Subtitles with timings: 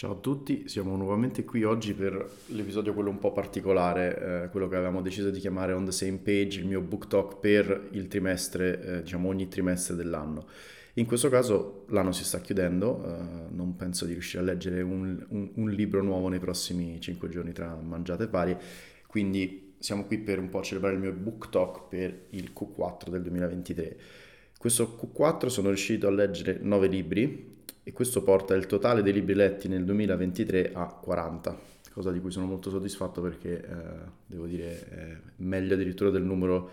[0.00, 4.66] Ciao a tutti, siamo nuovamente qui oggi per l'episodio quello un po' particolare, eh, quello
[4.66, 8.08] che avevamo deciso di chiamare On the Same Page, il mio book talk per il
[8.08, 10.46] trimestre, eh, diciamo ogni trimestre dell'anno.
[10.94, 15.22] In questo caso l'anno si sta chiudendo, eh, non penso di riuscire a leggere un,
[15.28, 18.58] un, un, libro nuovo nei prossimi 5 giorni tra mangiate varie,
[19.06, 23.20] quindi siamo qui per un po' celebrare il mio book talk per il Q4 del
[23.20, 23.96] 2023.
[24.56, 27.58] Questo Q4 sono riuscito a leggere 9 libri,
[27.90, 31.58] e questo porta il totale dei libri letti nel 2023 a 40,
[31.92, 33.74] cosa di cui sono molto soddisfatto perché eh,
[34.26, 36.70] devo dire è meglio addirittura del numero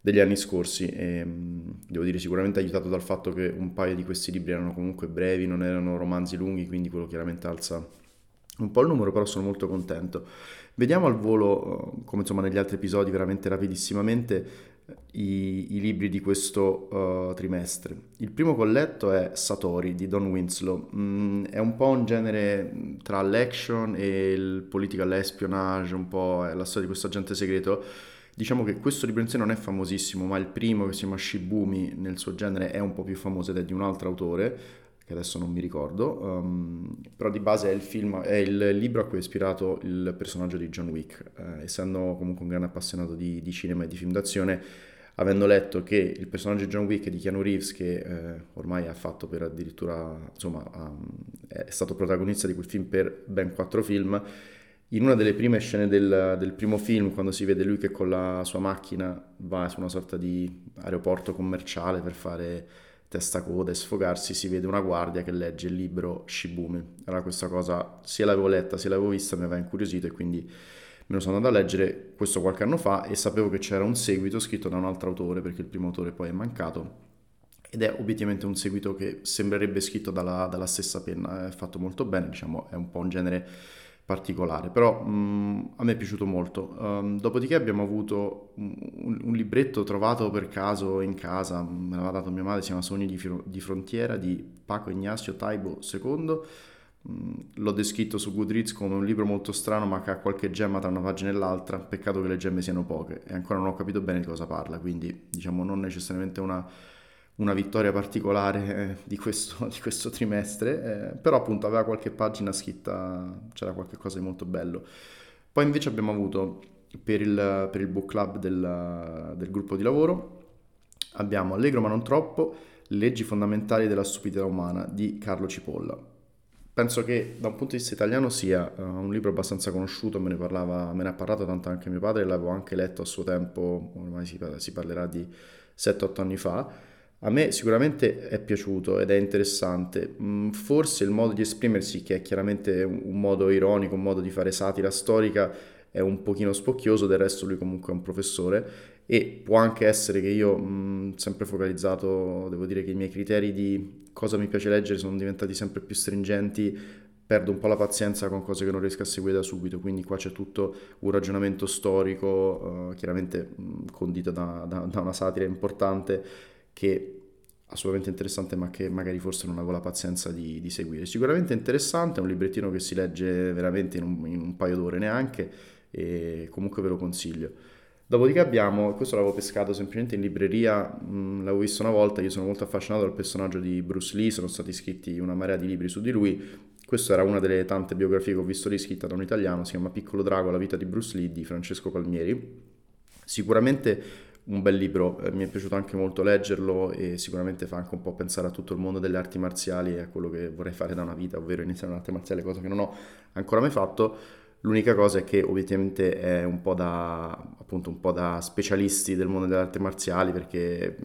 [0.00, 4.04] degli anni scorsi e mm, devo dire sicuramente aiutato dal fatto che un paio di
[4.04, 7.84] questi libri erano comunque brevi, non erano romanzi lunghi, quindi quello chiaramente alza
[8.58, 10.24] un po' il numero, però sono molto contento.
[10.74, 14.46] Vediamo al volo, eh, come insomma negli altri episodi, veramente rapidissimamente,
[15.12, 17.96] i, i libri di questo uh, trimestre.
[18.18, 23.22] Il primo colletto è Satori di Don Winslow, mm, è un po' un genere tra
[23.22, 27.82] l'action e il political espionage, un po' è la storia di questo agente segreto.
[28.34, 31.18] Diciamo che questo libro in sé non è famosissimo, ma il primo che si chiama
[31.18, 34.58] Shibumi nel suo genere è un po' più famoso ed è di un altro autore,
[35.08, 39.00] che adesso non mi ricordo, um, però di base è il, film, è il libro
[39.00, 41.30] a cui è ispirato il personaggio di John Wick.
[41.34, 44.62] Eh, essendo comunque un grande appassionato di, di, cinema e di film d'azione,
[45.14, 48.92] avendo letto che il personaggio di John Wick di Keanu Reeves, che eh, ormai ha
[48.92, 51.08] fatto per addirittura, insomma, um,
[51.48, 54.22] è stato protagonista di quel film per ben quattro film,
[54.88, 58.10] in una delle prime scene del, del, primo film, quando si vede lui che con
[58.10, 62.66] la sua macchina va su una sorta di aeroporto commerciale per fare
[63.08, 66.82] testa coda e sfogarsi, si vede una guardia che legge il libro Shibumi.
[67.04, 71.14] Allora questa cosa sia l'avevo letta sia l'avevo vista mi aveva incuriosito e quindi me
[71.14, 74.38] lo sono andato a leggere questo qualche anno fa e sapevo che c'era un seguito
[74.38, 77.06] scritto da un altro autore perché il primo autore poi è mancato
[77.70, 82.04] ed è obiettivamente un seguito che sembrerebbe scritto dalla, dalla stessa penna, è fatto molto
[82.04, 83.46] bene, diciamo è un po' un genere
[84.08, 86.74] particolare, però mh, mm, a me è piaciuto molto.
[86.78, 92.30] Um, dopodiché abbiamo avuto un, un, libretto trovato per caso in casa, me l'aveva dato
[92.30, 96.40] mia madre, si chiama Sogni di, di Frontiera di Paco Ignacio Taibo II.
[97.10, 100.78] Mm, l'ho descritto su Goodreads come un libro molto strano ma che ha qualche gemma
[100.78, 103.74] tra una pagina e l'altra, peccato che le gemme siano poche e ancora non ho
[103.74, 106.66] capito bene di cosa parla, quindi diciamo non necessariamente una
[107.38, 112.52] una vittoria particolare eh, di, questo, di, questo, trimestre, eh, però appunto aveva qualche pagina
[112.52, 114.84] scritta, c'era qualche cosa di molto bello.
[115.50, 116.60] Poi invece abbiamo avuto
[117.02, 120.46] per il, per il book club del, del, gruppo di lavoro,
[121.14, 122.54] abbiamo Allegro ma non troppo,
[122.92, 125.94] Leggi fondamentali della stupidità umana di Carlo Cipolla.
[126.72, 130.30] Penso che da un punto di vista italiano sia uh, un libro abbastanza conosciuto, me
[130.30, 133.24] ne, parlava, me ne ha parlato tanto anche mio padre, l'avevo anche letto a suo
[133.24, 135.26] tempo, ormai si, si parlerà di
[135.76, 136.87] 7-8 anni fa
[137.20, 142.16] a me sicuramente è piaciuto ed è interessante, mm, forse il modo di esprimersi, che
[142.16, 145.52] è chiaramente un modo ironico, un modo di fare satira storica,
[145.90, 148.70] è un pochino spocchioso, del resto lui comunque è un professore
[149.06, 153.10] e può anche essere che io, mh, mm, sempre focalizzato, devo dire che i miei
[153.10, 156.78] criteri di cosa mi piace leggere sono diventati sempre più stringenti,
[157.26, 160.04] perdo un po' la pazienza con cose che non riesco a seguire da subito, quindi
[160.04, 165.12] qua c'è tutto un ragionamento storico, uh, chiaramente mh, mm, condito da, da, da una
[165.12, 167.22] satira importante che
[167.66, 171.06] assolutamente interessante ma che magari forse non avevo la pazienza di, di, seguire.
[171.06, 174.98] Sicuramente interessante, è un librettino che si legge veramente in un, in un, paio d'ore
[174.98, 175.50] neanche
[175.90, 177.50] e comunque ve lo consiglio.
[178.06, 182.46] Dopodiché abbiamo, questo l'avevo pescato semplicemente in libreria, mh, l'avevo visto una volta, io sono
[182.46, 186.00] molto affascinato dal personaggio di Bruce Lee, sono stati scritti una marea di libri su
[186.00, 186.40] di lui,
[186.86, 189.72] questa era una delle tante biografie che ho visto lì scritta da un italiano, si
[189.72, 192.76] chiama Piccolo Drago, la vita di Bruce Lee di Francesco Palmieri.
[193.24, 197.94] Sicuramente un bel libro, eh, mi è piaciuto anche molto leggerlo e sicuramente fa anche
[197.94, 200.72] un po' pensare a tutto il mondo delle arti marziali e a quello che vorrei
[200.72, 202.94] fare da una vita, ovvero iniziare un'arte marziale, cosa che non ho
[203.32, 204.16] ancora mai fatto.
[204.62, 209.28] L'unica cosa è che obiettivamente è un po' da, appunto, un po' da specialisti del
[209.28, 210.96] mondo delle arti marziali perché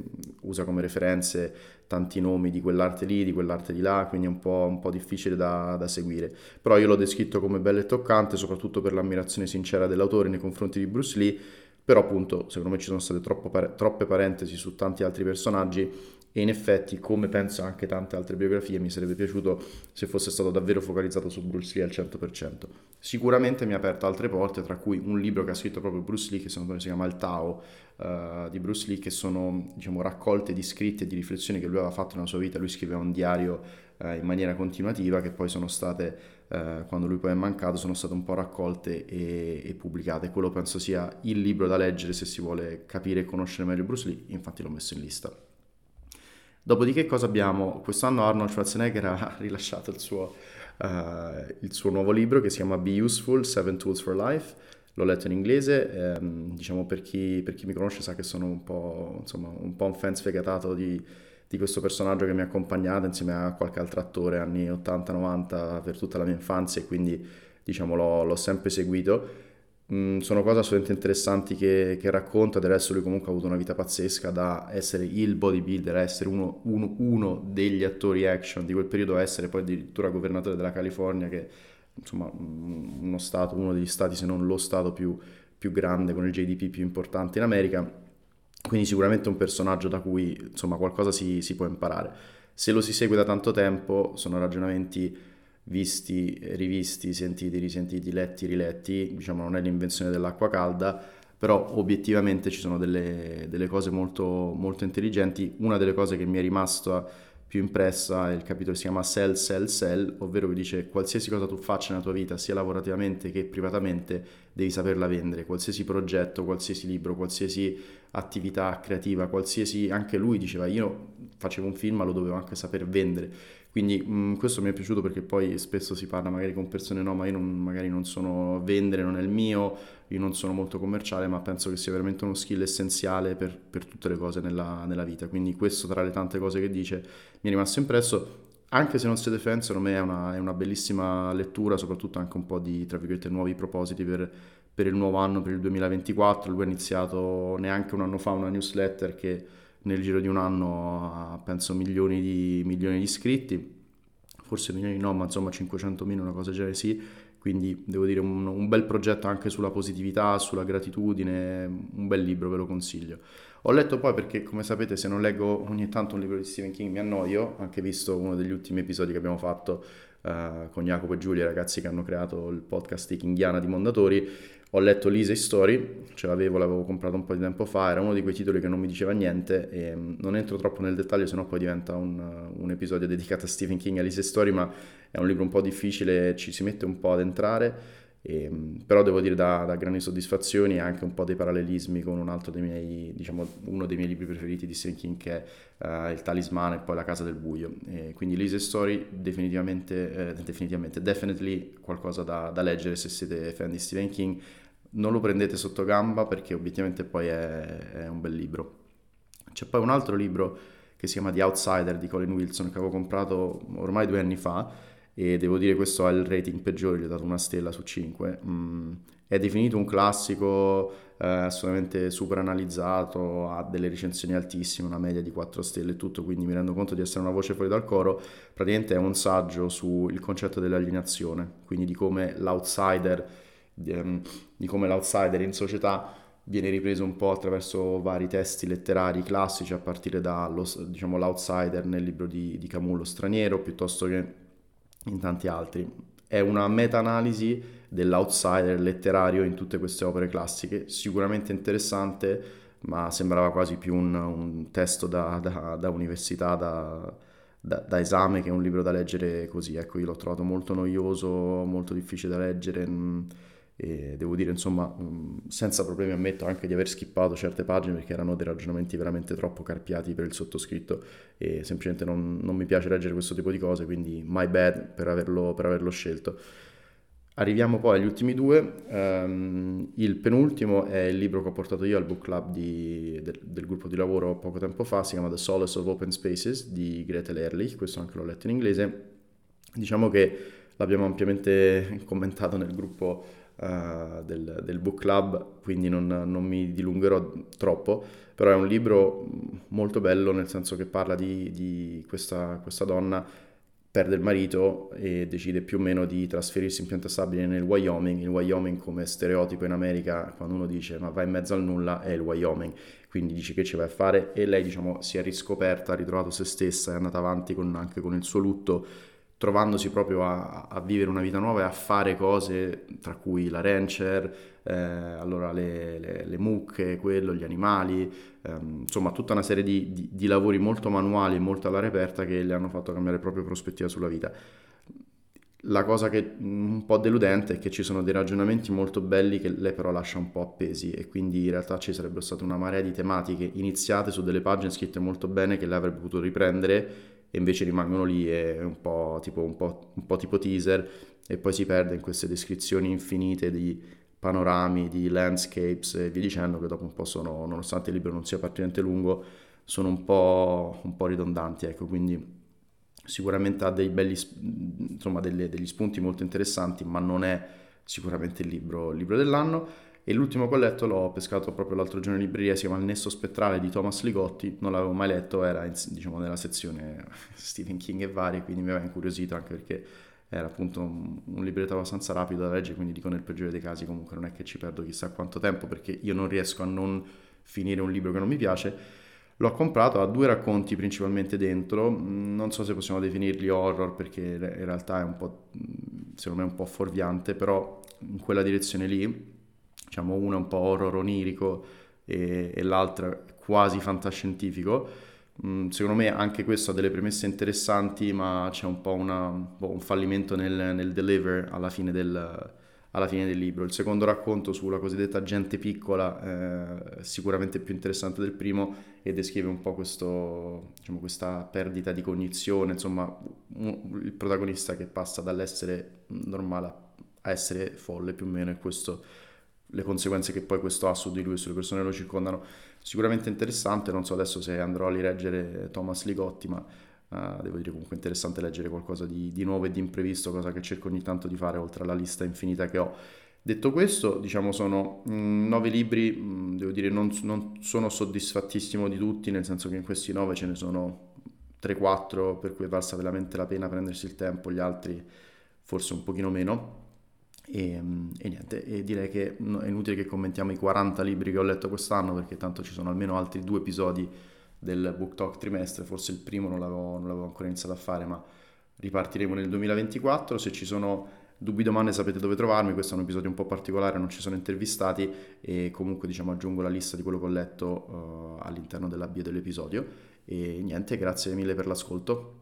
[0.41, 1.53] usa come referenze
[1.85, 4.89] tanti nomi di quell'arte lì, di quell'arte di là, quindi è un po', un po
[4.89, 6.33] difficile da, da, seguire.
[6.59, 10.79] Però io l'ho descritto come bello e toccante, soprattutto per l'ammirazione sincera dell'autore nei confronti
[10.79, 11.37] di Bruce Lee
[11.83, 15.91] però appunto secondo me ci sono state troppe parentesi su tanti altri personaggi
[16.35, 19.63] e in effetti come penso anche tante altre biografie mi sarebbe piaciuto
[19.93, 22.65] se fosse stato davvero focalizzato su Bruce Lee al 100%.
[22.97, 26.31] Sicuramente mi ha aperto altre porte, tra cui un libro che ha scritto proprio Bruce
[26.31, 27.61] Lee che si chiama Il Tao
[27.97, 31.77] uh, di Bruce Lee che sono diciamo raccolte di scritti e di riflessioni che lui
[31.77, 33.61] aveva fatto nella sua vita, lui scriveva un diario
[33.97, 37.93] uh, in maniera continuativa che poi sono state uh, quando lui poi è mancato sono
[37.93, 40.31] state un po' raccolte e, e pubblicate.
[40.31, 44.07] Quello penso sia il libro da leggere se si vuole capire e conoscere meglio Bruce
[44.07, 45.31] Lee, infatti l'ho messo in lista.
[46.63, 47.81] Dopodiché cosa abbiamo?
[47.81, 50.33] Quest'anno Arnold Schwarzenegger ha rilasciato il suo
[50.77, 54.55] uh, il suo nuovo libro che si chiama Be Useful, Seven Tools for Life.
[54.95, 58.45] L'ho letto in inglese, ehm, diciamo per chi, per chi, mi conosce sa che sono
[58.45, 61.03] un po', insomma, un, po un fan sfegatato di,
[61.47, 65.97] di questo personaggio che mi ha accompagnato insieme a qualche altro attore anni 80-90 per
[65.97, 67.27] tutta la mia infanzia e quindi
[67.63, 69.51] diciamo l'ho, l'ho sempre seguito
[69.91, 73.57] Mm, sono cose assolutamente interessanti che, che, racconta, del resto lui comunque ha avuto una
[73.57, 78.85] vita pazzesca da essere il bodybuilder, essere uno, uno, uno, degli attori action di quel
[78.85, 81.49] periodo, a essere poi addirittura governatore della California, che
[81.95, 85.17] insomma mm, uno stato, uno degli stati se non lo stato più,
[85.57, 88.01] più grande, con il GDP più importante in America,
[88.65, 92.11] quindi sicuramente un personaggio da cui insomma qualcosa si, si può imparare.
[92.53, 95.31] Se lo si segue da tanto tempo sono ragionamenti
[95.65, 101.01] visti, rivisti, sentiti, risentiti, letti, riletti, diciamo non è l'invenzione dell'acqua calda,
[101.37, 105.53] però obiettivamente ci sono delle, delle cose molto, molto intelligenti.
[105.57, 107.05] Una delle cose che mi è rimasta
[107.53, 111.45] più impressa è il capitolo si chiama Sell, Sell, Sell, ovvero vi dice qualsiasi cosa
[111.45, 116.87] tu faccia nella tua vita, sia lavorativamente che privatamente, devi saperla vendere, qualsiasi progetto, qualsiasi
[116.87, 122.33] libro, qualsiasi attività creativa, qualsiasi, anche lui diceva io facevo un film ma lo dovevo
[122.33, 123.31] anche saper vendere,
[123.73, 127.01] quindi mh, mm, questo mi è piaciuto perché poi spesso si parla magari con persone
[127.01, 129.75] no, ma io non, magari non sono vendere, non è il mio,
[130.09, 133.85] io non sono molto commerciale, ma penso che sia veramente uno skill essenziale per, per
[133.85, 135.27] tutte le cose nella, nella, vita.
[135.27, 136.97] Quindi questo tra le tante cose che dice
[137.41, 138.41] mi è rimasto impresso.
[138.69, 142.37] Anche se non siete fan, secondo me è una, è una bellissima lettura, soprattutto anche
[142.37, 142.87] un po' di,
[143.29, 144.31] nuovi propositi per,
[144.71, 146.51] per il nuovo anno, per il 2024.
[146.51, 149.45] Lui ha iniziato neanche un anno fa una newsletter che
[149.83, 153.81] nel giro di un anno penso milioni di, milioni di iscritti,
[154.41, 157.01] forse milioni no, ma insomma 500.000, una cosa del genere sì,
[157.43, 162.49] quindi devo dire un, un, bel progetto anche sulla positività, sulla gratitudine, un bel libro,
[162.49, 163.19] ve lo consiglio.
[163.63, 166.71] Ho letto poi perché, come sapete, se non leggo ogni tanto un libro di Stephen
[166.71, 169.83] King mi annoio, anche visto uno degli ultimi episodi che abbiamo fatto
[170.21, 174.29] uh, con Jacopo e Giulia, ragazzi che hanno creato il podcast Kinghiana di Mondatori,
[174.75, 178.13] ho letto Lisa Story, ce l'avevo, l'avevo comprato un po' di tempo fa, era uno
[178.13, 181.27] di quei titoli che non mi diceva niente e mm, non entro troppo nel dettaglio,
[181.27, 184.71] sennò poi diventa un, un episodio dedicato a Stephen King e Lisa Story, ma
[185.11, 188.77] è un libro un po' difficile, ci si mette un po' ad entrare, e, mm,
[188.87, 192.29] però devo dire da, da, grandi soddisfazioni e anche un po' dei parallelismi con un
[192.29, 195.43] altro dei miei, diciamo, uno dei miei libri preferiti di Stephen King che
[195.77, 197.75] è uh, Il Talismano e poi La Casa del Buio.
[197.91, 203.69] E quindi Lisa Story definitivamente, eh, definitivamente, definitely qualcosa da, da leggere se siete fan
[203.69, 204.39] di Stephen King
[204.93, 208.79] non lo prendete sotto gamba perché obiettivamente poi è, è, un bel libro.
[209.51, 210.57] C'è poi un altro libro
[210.97, 214.71] che si chiama The Outsider di Colin Wilson che avevo comprato ormai due anni fa
[215.13, 218.39] e devo dire questo ha il rating peggiore, gli ho dato una stella su 5.
[218.45, 218.93] Mm,
[219.27, 225.31] è definito un classico eh, assolutamente super analizzato, ha delle recensioni altissime, una media di
[225.31, 228.19] 4 stelle e tutto, quindi mi rendo conto di essere una voce fuori dal coro.
[228.53, 233.27] Praticamente è un saggio sul concetto dell'alienazione, quindi di come l'outsider
[233.73, 234.21] di, um,
[234.55, 236.13] di come l'outsider in società
[236.45, 242.27] viene ripreso un po' attraverso vari testi letterari classici, a partire dallo, diciamo, nel libro
[242.27, 244.33] di, di Camus, lo straniero, piuttosto che
[245.05, 245.89] in tanti altri.
[246.27, 253.77] È una meta-analisi dell'outsider letterario in tutte queste opere classiche, sicuramente interessante, ma sembrava quasi
[253.77, 257.13] più un, un testo da, da, da università, da,
[257.61, 259.75] da, esame che un libro da leggere così.
[259.75, 262.85] Ecco, io l'ho trovato molto noioso, molto difficile da leggere.
[263.75, 264.95] E devo dire insomma
[265.47, 269.63] senza problemi ammetto anche di aver skippato certe pagine perché erano dei ragionamenti veramente troppo
[269.63, 271.03] carpiati per il sottoscritto
[271.37, 275.07] e semplicemente non, non mi piace leggere questo tipo di cose quindi my bad per
[275.07, 276.37] averlo, per averlo scelto.
[277.35, 278.83] Arriviamo poi agli ultimi due.
[278.89, 283.39] Um, il penultimo è il libro che ho portato io al book club di, del,
[283.41, 287.03] del, gruppo di lavoro poco tempo fa si chiama The Solace of Open Spaces di
[287.05, 289.01] Gretel Ehrlich questo anche l'ho letto in inglese.
[289.73, 290.37] Diciamo che
[290.75, 293.25] l'abbiamo ampiamente commentato nel gruppo
[293.63, 298.03] uh, del, del, book club, quindi non, non, mi dilungherò troppo,
[298.35, 299.25] però è un libro
[299.69, 303.25] molto bello nel senso che parla di, di questa, questa, donna
[303.89, 308.21] perde il marito e decide più o meno di trasferirsi in pianta stabile nel Wyoming.
[308.21, 312.01] Il Wyoming come stereotipo in America, quando uno dice ma va in mezzo al nulla,
[312.01, 312.73] è il Wyoming.
[313.07, 316.31] Quindi dice che ci vai a fare e lei diciamo si è riscoperta, ha ritrovato
[316.31, 318.85] se stessa, è andata avanti con, anche con il suo lutto
[319.43, 323.59] trovandosi proprio a, a, vivere una vita nuova e a fare cose, tra cui la
[323.59, 324.33] rancher,
[324.63, 328.09] eh, allora le, le, le, mucche, quello, gli animali,
[328.41, 332.41] ehm, insomma tutta una serie di, di, di, lavori molto manuali, molto all'aria aperta che
[332.41, 334.31] le hanno fatto cambiare proprio prospettiva sulla vita.
[335.67, 339.49] La cosa che un po' deludente è che ci sono dei ragionamenti molto belli che
[339.49, 342.79] lei però lascia un po' appesi e quindi in realtà ci sarebbe stata una marea
[342.79, 347.39] di tematiche iniziate su delle pagine scritte molto bene che lei avrebbe potuto riprendere e
[347.39, 350.87] invece rimangono lì e un po' tipo, un po', un po tipo teaser.
[351.25, 353.81] E poi si perde in queste descrizioni infinite di
[354.19, 358.23] panorami, di landscapes e via dicendo che dopo un po' sono, nonostante il libro non
[358.23, 359.23] sia particolarmente lungo,
[359.63, 362.23] sono un po', un po ridondanti, ecco, quindi
[363.03, 364.15] sicuramente ha dei belli,
[364.89, 367.47] insomma, delle, degli spunti molto interessanti, ma non è
[367.83, 369.91] sicuramente il libro, il libro dell'anno.
[370.05, 372.83] E l'ultimo che ho letto l'ho pescato proprio l'altro giorno in libreria, si chiama Il
[372.83, 377.77] Nesso Spettrale di Thomas Ligotti, non l'avevo mai letto, era in, diciamo nella sezione Stephen
[377.77, 379.85] King e vari, quindi mi aveva incuriosito anche perché
[380.27, 383.85] era appunto un, un, libretto abbastanza rapido da leggere, quindi dico nel peggiore dei casi
[383.85, 387.03] comunque non è che ci perdo chissà quanto tempo perché io non riesco a non
[387.43, 389.01] finire un libro che non mi piace.
[389.37, 394.65] L'ho comprato, ha due racconti principalmente dentro, non so se possiamo definirli horror perché in
[394.65, 395.47] realtà è un po',
[396.15, 399.31] secondo me un po' fuorviante, però in quella direzione lì,
[399.85, 401.65] diciamo uno è un po' horror onirico
[402.05, 405.11] e, e l'altro quasi fantascientifico.
[405.45, 409.71] Mm, secondo me anche questo ha delle premesse interessanti, ma c'è un po' una, boh,
[409.71, 412.51] un fallimento nel, nel deliver alla fine del,
[412.95, 413.63] alla fine del libro.
[413.63, 419.47] Il secondo racconto sulla cosiddetta gente piccola eh, sicuramente più interessante del primo e descrive
[419.47, 423.17] un po' questo, diciamo, questa perdita di cognizione, insomma
[423.55, 426.73] un, il protagonista che passa dall'essere normale
[427.21, 429.03] a essere folle più o meno e questo
[429.65, 432.43] le conseguenze che poi questo ha su di lui e sulle persone che lo circondano.
[432.79, 436.63] Sicuramente interessante, non so adesso se andrò a rileggere Thomas Ligotti, ma
[437.13, 440.63] Uh, devo dire comunque interessante leggere qualcosa di, di, nuovo e di imprevisto, cosa che
[440.63, 442.95] cerco ogni tanto di fare oltre alla lista infinita che ho.
[443.39, 447.89] Detto questo, diciamo sono mh, mm, nove libri, mh, mm, devo dire non, non, sono
[447.89, 451.11] soddisfattissimo di tutti, nel senso che in questi nove ce ne sono
[451.61, 454.99] 3-4 per cui è valsa veramente la pena prendersi il tempo, gli altri
[455.61, 456.81] forse un pochino meno.
[457.45, 461.37] E, mm, e, niente, e direi che è inutile che commentiamo i 40 libri che
[461.37, 464.09] ho letto quest'anno perché tanto ci sono almeno altri due episodi
[464.63, 468.05] del Book Talk trimestre, forse il primo non l'avevo, non l'avevo ancora iniziato a fare,
[468.05, 468.23] ma
[468.77, 470.37] ripartiremo nel 2024.
[470.37, 473.97] Se ci sono dubbi, domande sapete dove trovarmi, questo è un episodio un po' particolare,
[473.97, 477.67] non ci sono intervistati e comunque diciamo aggiungo la lista di quello che ho letto
[477.67, 479.85] uh, all'interno della bio dell'episodio
[480.25, 482.39] e niente, grazie mille per l'ascolto.